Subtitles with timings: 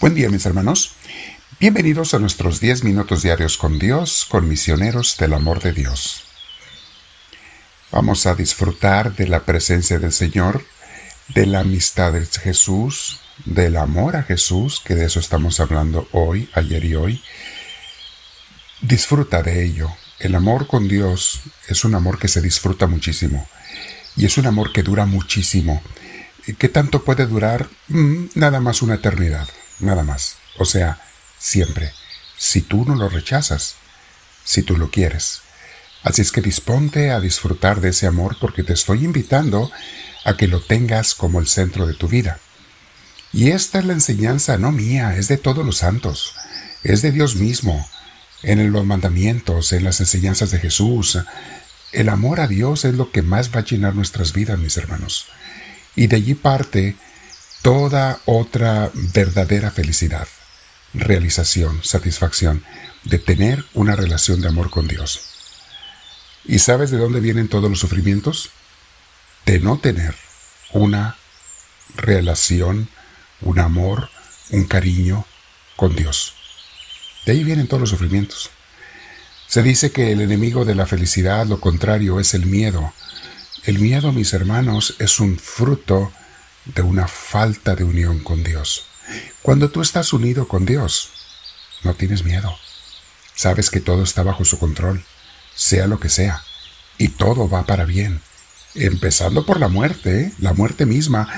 [0.00, 0.92] Buen día mis hermanos.
[1.58, 6.22] Bienvenidos a nuestros 10 minutos diarios con Dios, con misioneros del amor de Dios.
[7.90, 10.64] Vamos a disfrutar de la presencia del Señor,
[11.34, 16.48] de la amistad de Jesús, del amor a Jesús, que de eso estamos hablando hoy,
[16.54, 17.24] ayer y hoy.
[18.80, 19.90] Disfruta de ello.
[20.20, 23.48] El amor con Dios es un amor que se disfruta muchísimo
[24.16, 25.82] y es un amor que dura muchísimo.
[26.56, 27.68] ¿Qué tanto puede durar?
[27.88, 29.48] Mm, nada más una eternidad
[29.80, 30.36] nada más.
[30.58, 31.00] O sea,
[31.38, 31.92] siempre,
[32.36, 33.76] si tú no lo rechazas,
[34.44, 35.42] si tú lo quieres.
[36.02, 39.70] Así es que disponte a disfrutar de ese amor porque te estoy invitando
[40.24, 42.38] a que lo tengas como el centro de tu vida.
[43.32, 46.34] Y esta es la enseñanza no mía, es de todos los santos,
[46.82, 47.86] es de Dios mismo,
[48.42, 51.18] en los mandamientos, en las enseñanzas de Jesús.
[51.92, 55.26] El amor a Dios es lo que más va a llenar nuestras vidas, mis hermanos.
[55.96, 56.96] Y de allí parte
[57.68, 60.26] toda otra verdadera felicidad,
[60.94, 62.64] realización, satisfacción
[63.04, 65.20] de tener una relación de amor con Dios.
[66.46, 68.52] ¿Y sabes de dónde vienen todos los sufrimientos?
[69.44, 70.14] De no tener
[70.72, 71.18] una
[71.94, 72.88] relación,
[73.42, 74.08] un amor,
[74.48, 75.26] un cariño
[75.76, 76.36] con Dios.
[77.26, 78.48] De ahí vienen todos los sufrimientos.
[79.46, 82.94] Se dice que el enemigo de la felicidad, lo contrario, es el miedo.
[83.64, 86.10] El miedo, mis hermanos, es un fruto
[86.74, 88.86] de una falta de unión con Dios.
[89.42, 91.10] Cuando tú estás unido con Dios,
[91.82, 92.56] no tienes miedo.
[93.34, 95.04] Sabes que todo está bajo su control,
[95.54, 96.42] sea lo que sea,
[96.98, 98.20] y todo va para bien.
[98.74, 100.32] Empezando por la muerte, ¿eh?
[100.38, 101.28] la muerte misma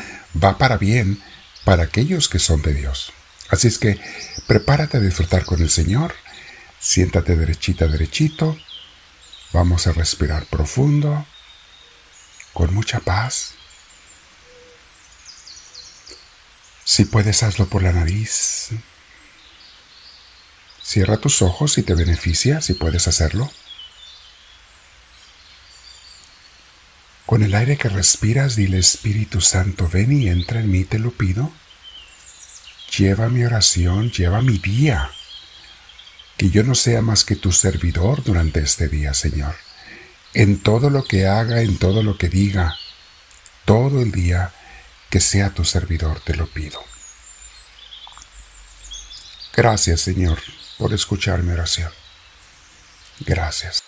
[0.42, 1.22] va para bien
[1.64, 3.12] para aquellos que son de Dios.
[3.50, 4.00] Así es que
[4.46, 6.14] prepárate a disfrutar con el Señor,
[6.78, 8.56] siéntate derechita, derechito,
[9.52, 11.26] vamos a respirar profundo,
[12.52, 13.54] con mucha paz.
[16.90, 18.70] Si puedes, hazlo por la nariz.
[20.82, 23.48] Cierra tus ojos si te beneficia, si puedes hacerlo.
[27.26, 31.12] Con el aire que respiras, dile Espíritu Santo, ven y entra en mí, te lo
[31.12, 31.52] pido.
[32.98, 35.12] Lleva mi oración, lleva mi día.
[36.36, 39.54] Que yo no sea más que tu servidor durante este día, Señor.
[40.34, 42.76] En todo lo que haga, en todo lo que diga,
[43.64, 44.52] todo el día,
[45.10, 46.82] que sea tu servidor, te lo pido.
[49.54, 50.38] Gracias, Señor,
[50.78, 51.92] por escuchar mi oración.
[53.18, 53.82] Gracias.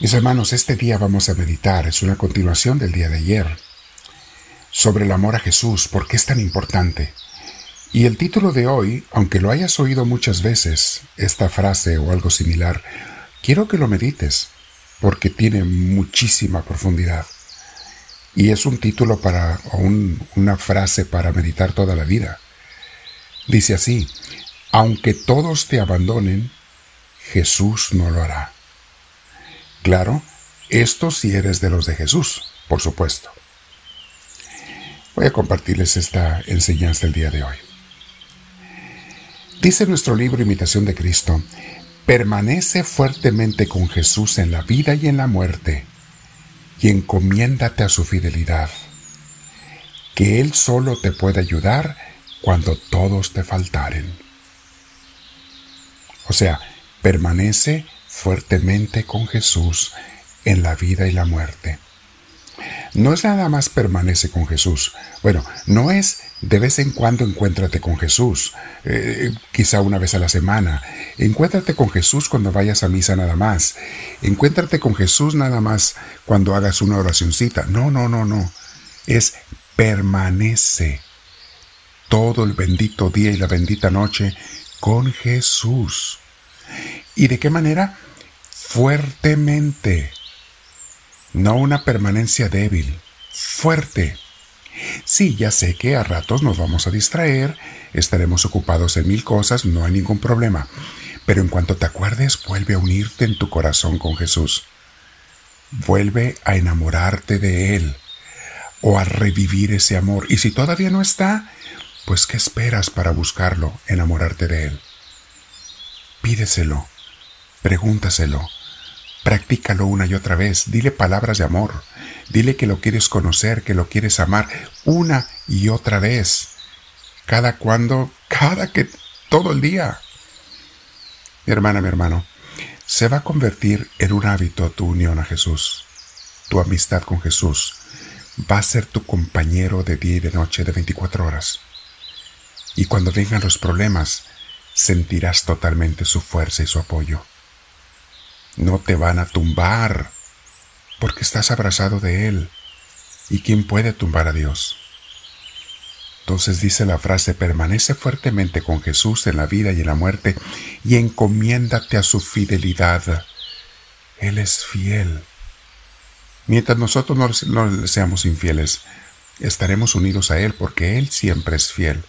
[0.00, 3.58] Mis hermanos, este día vamos a meditar, es una continuación del día de ayer,
[4.70, 7.14] sobre el amor a Jesús, ¿por qué es tan importante?
[7.92, 12.30] Y el título de hoy, aunque lo hayas oído muchas veces, esta frase o algo
[12.30, 12.82] similar,
[13.42, 14.48] quiero que lo medites,
[15.00, 17.26] porque tiene muchísima profundidad.
[18.34, 19.78] Y es un título para, o
[20.36, 22.38] una frase para meditar toda la vida.
[23.46, 24.06] Dice así,
[24.70, 26.50] aunque todos te abandonen,
[27.32, 28.52] Jesús no lo hará.
[29.82, 30.22] Claro,
[30.68, 33.30] esto si eres de los de Jesús, por supuesto.
[35.14, 37.56] Voy a compartirles esta enseñanza el día de hoy.
[39.60, 41.42] Dice nuestro libro Imitación de Cristo,
[42.06, 45.84] permanece fuertemente con Jesús en la vida y en la muerte
[46.80, 48.70] y encomiéndate a su fidelidad,
[50.14, 51.96] que Él solo te puede ayudar
[52.40, 54.12] cuando todos te faltaren.
[56.28, 56.60] O sea,
[57.02, 59.92] permanece fuertemente con Jesús
[60.44, 61.78] en la vida y la muerte.
[62.94, 64.94] No es nada más permanece con Jesús.
[65.22, 68.54] Bueno, no es de vez en cuando encuéntrate con Jesús,
[68.84, 70.82] eh, quizá una vez a la semana.
[71.16, 73.76] Encuéntrate con Jesús cuando vayas a misa nada más.
[74.22, 75.96] Encuéntrate con Jesús nada más
[76.26, 77.66] cuando hagas una oracioncita.
[77.68, 78.52] No, no, no, no.
[79.06, 79.34] Es
[79.74, 81.00] permanece
[82.08, 84.32] todo el bendito día y la bendita noche
[84.78, 86.20] con Jesús.
[87.16, 87.98] ¿Y de qué manera?
[88.50, 90.12] Fuertemente.
[91.32, 93.00] No una permanencia débil.
[93.32, 94.16] Fuerte
[95.10, 97.56] Sí, ya sé que a ratos nos vamos a distraer,
[97.94, 100.68] estaremos ocupados en mil cosas, no hay ningún problema.
[101.24, 104.64] Pero en cuanto te acuerdes, vuelve a unirte en tu corazón con Jesús.
[105.70, 107.96] Vuelve a enamorarte de Él
[108.82, 110.26] o a revivir ese amor.
[110.28, 111.54] Y si todavía no está,
[112.04, 114.80] pues ¿qué esperas para buscarlo, enamorarte de Él?
[116.20, 116.86] Pídeselo,
[117.62, 118.46] pregúntaselo,
[119.28, 121.82] Practícalo una y otra vez, dile palabras de amor,
[122.28, 124.48] dile que lo quieres conocer, que lo quieres amar
[124.84, 126.48] una y otra vez.
[127.26, 128.88] Cada cuando, cada que,
[129.28, 129.98] todo el día.
[131.46, 132.24] Mi hermana, mi hermano,
[132.86, 135.84] se va a convertir en un hábito tu unión a Jesús,
[136.48, 137.74] tu amistad con Jesús,
[138.50, 141.60] va a ser tu compañero de día y de noche de 24 horas.
[142.76, 144.24] Y cuando vengan los problemas,
[144.72, 147.20] sentirás totalmente su fuerza y su apoyo.
[148.56, 150.10] No te van a tumbar,
[150.98, 152.48] porque estás abrazado de Él.
[153.30, 154.76] ¿Y quién puede tumbar a Dios?
[156.28, 160.36] Entonces dice la frase, permanece fuertemente con Jesús en la vida y en la muerte
[160.84, 163.24] y encomiéndate a su fidelidad.
[164.18, 165.22] Él es fiel.
[166.46, 168.82] Mientras nosotros no, seamos infieles,
[169.40, 172.04] estaremos unidos a Él porque Él siempre es fiel.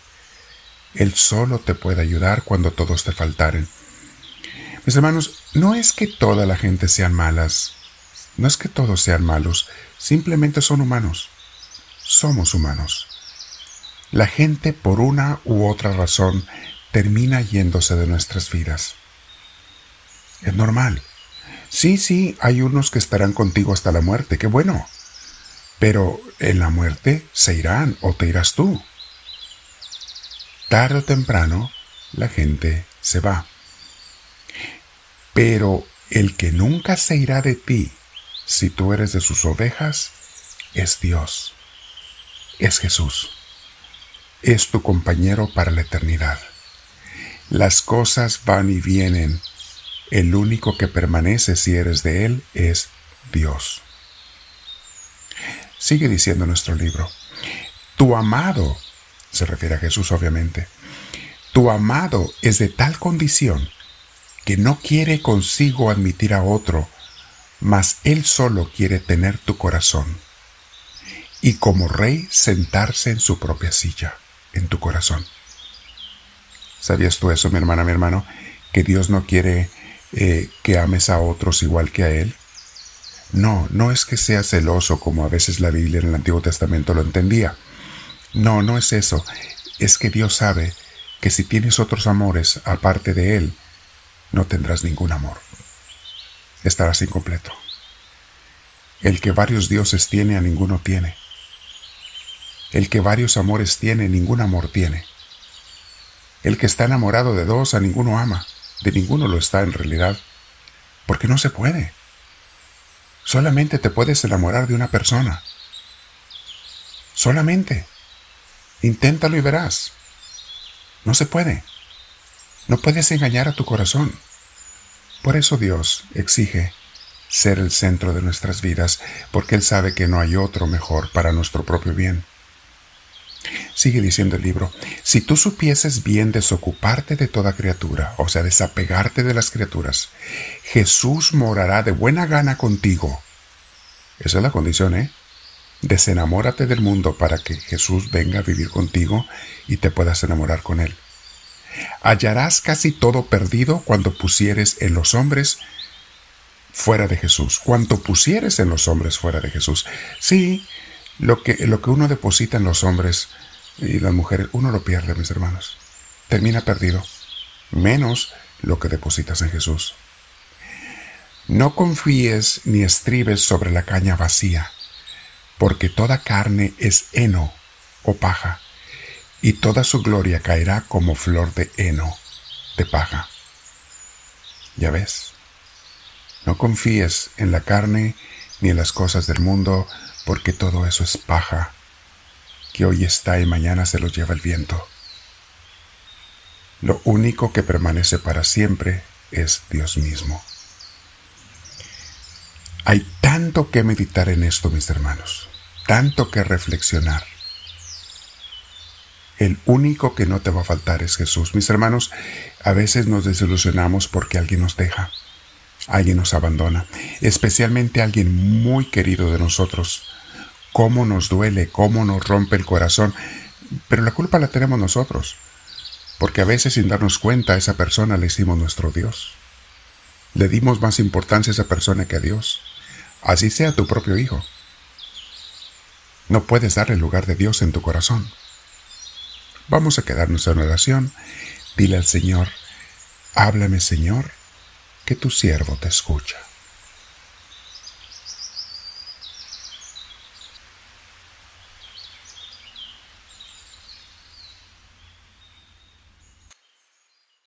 [0.95, 3.69] Él solo te puede ayudar cuando todos te faltaren.
[4.85, 7.73] Mis hermanos, no es que toda la gente sean malas,
[8.39, 11.29] no es que todos sean malos, simplemente son humanos.
[12.01, 13.07] Somos humanos.
[14.11, 16.45] La gente por una u otra razón
[16.91, 18.95] termina yéndose de nuestras vidas.
[20.41, 21.03] Es normal.
[21.69, 24.87] Sí, sí, hay unos que estarán contigo hasta la muerte, qué bueno.
[25.77, 28.81] Pero en la muerte se irán o te irás tú.
[30.67, 31.71] Tarde o temprano
[32.13, 33.45] la gente se va.
[35.33, 37.91] Pero el que nunca se irá de ti,
[38.49, 40.11] si tú eres de sus ovejas,
[40.73, 41.53] es Dios,
[42.57, 43.29] es Jesús
[44.41, 46.39] es tu compañero para la eternidad.
[47.49, 49.41] Las cosas van y vienen.
[50.11, 52.89] El único que permanece si eres de Él es
[53.31, 53.81] Dios.
[55.77, 57.09] Sigue diciendo nuestro libro.
[57.95, 58.77] Tu amado,
[59.31, 60.67] se refiere a Jesús obviamente,
[61.53, 63.69] tu amado es de tal condición
[64.45, 66.87] que no quiere consigo admitir a otro,
[67.59, 70.17] mas Él solo quiere tener tu corazón
[71.41, 74.15] y como rey sentarse en su propia silla
[74.53, 75.25] en tu corazón.
[76.79, 78.25] ¿Sabías tú eso, mi hermana, mi hermano?
[78.71, 79.69] Que Dios no quiere
[80.13, 82.35] eh, que ames a otros igual que a Él.
[83.31, 86.93] No, no es que sea celoso como a veces la Biblia en el Antiguo Testamento
[86.93, 87.55] lo entendía.
[88.33, 89.23] No, no es eso.
[89.77, 90.73] Es que Dios sabe
[91.21, 93.53] que si tienes otros amores aparte de Él,
[94.31, 95.37] no tendrás ningún amor.
[96.63, 97.51] Estarás incompleto.
[99.01, 101.15] El que varios dioses tiene a ninguno tiene.
[102.71, 105.05] El que varios amores tiene, ningún amor tiene.
[106.43, 108.45] El que está enamorado de dos, a ninguno ama,
[108.81, 110.17] de ninguno lo está en realidad,
[111.05, 111.93] porque no se puede.
[113.23, 115.41] Solamente te puedes enamorar de una persona.
[117.13, 117.85] Solamente.
[118.81, 119.91] Inténtalo y verás.
[121.05, 121.63] No se puede.
[122.67, 124.13] No puedes engañar a tu corazón.
[125.29, 126.73] Por eso Dios exige
[127.27, 128.99] ser el centro de nuestras vidas,
[129.29, 132.25] porque Él sabe que no hay otro mejor para nuestro propio bien.
[133.75, 134.73] Sigue diciendo el libro,
[135.03, 140.09] si tú supieses bien desocuparte de toda criatura, o sea, desapegarte de las criaturas,
[140.63, 143.21] Jesús morará de buena gana contigo.
[144.17, 145.11] Esa es la condición, ¿eh?
[145.83, 149.27] Desenamórate del mundo para que Jesús venga a vivir contigo
[149.67, 150.95] y te puedas enamorar con Él.
[152.01, 155.59] Hallarás casi todo perdido cuando pusieres en los hombres
[156.71, 159.85] fuera de Jesús, cuanto pusieres en los hombres fuera de Jesús.
[160.19, 160.65] Sí,
[161.19, 163.29] lo que, lo que uno deposita en los hombres
[163.77, 165.77] y las mujeres, uno lo pierde, mis hermanos.
[166.27, 167.03] Termina perdido,
[167.71, 169.95] menos lo que depositas en Jesús.
[171.47, 174.71] No confíes ni estribes sobre la caña vacía,
[175.57, 177.51] porque toda carne es heno
[178.03, 178.61] o paja,
[179.41, 182.17] y toda su gloria caerá como flor de heno,
[182.77, 183.29] de paja.
[184.75, 185.33] Ya ves,
[186.45, 188.15] no confíes en la carne
[188.61, 189.87] ni en las cosas del mundo,
[190.25, 191.71] porque todo eso es paja,
[192.73, 194.87] que hoy está y mañana se lo lleva el viento.
[196.81, 200.43] Lo único que permanece para siempre es Dios mismo.
[202.85, 205.49] Hay tanto que meditar en esto, mis hermanos,
[205.87, 207.23] tanto que reflexionar.
[209.39, 211.55] El único que no te va a faltar es Jesús.
[211.55, 212.11] Mis hermanos,
[212.63, 215.09] a veces nos desilusionamos porque alguien nos deja,
[215.87, 216.85] alguien nos abandona,
[217.21, 220.03] especialmente alguien muy querido de nosotros
[220.73, 223.13] cómo nos duele, cómo nos rompe el corazón,
[223.87, 225.35] pero la culpa la tenemos nosotros,
[226.17, 229.33] porque a veces sin darnos cuenta a esa persona le hicimos nuestro Dios.
[230.35, 232.61] Le dimos más importancia a esa persona que a Dios,
[233.21, 234.43] así sea tu propio hijo.
[236.27, 238.29] No puedes darle lugar de Dios en tu corazón.
[239.69, 241.11] Vamos a quedarnos en oración.
[241.77, 242.49] Dile al Señor,
[243.35, 244.31] háblame Señor,
[245.05, 246.37] que tu siervo te escucha.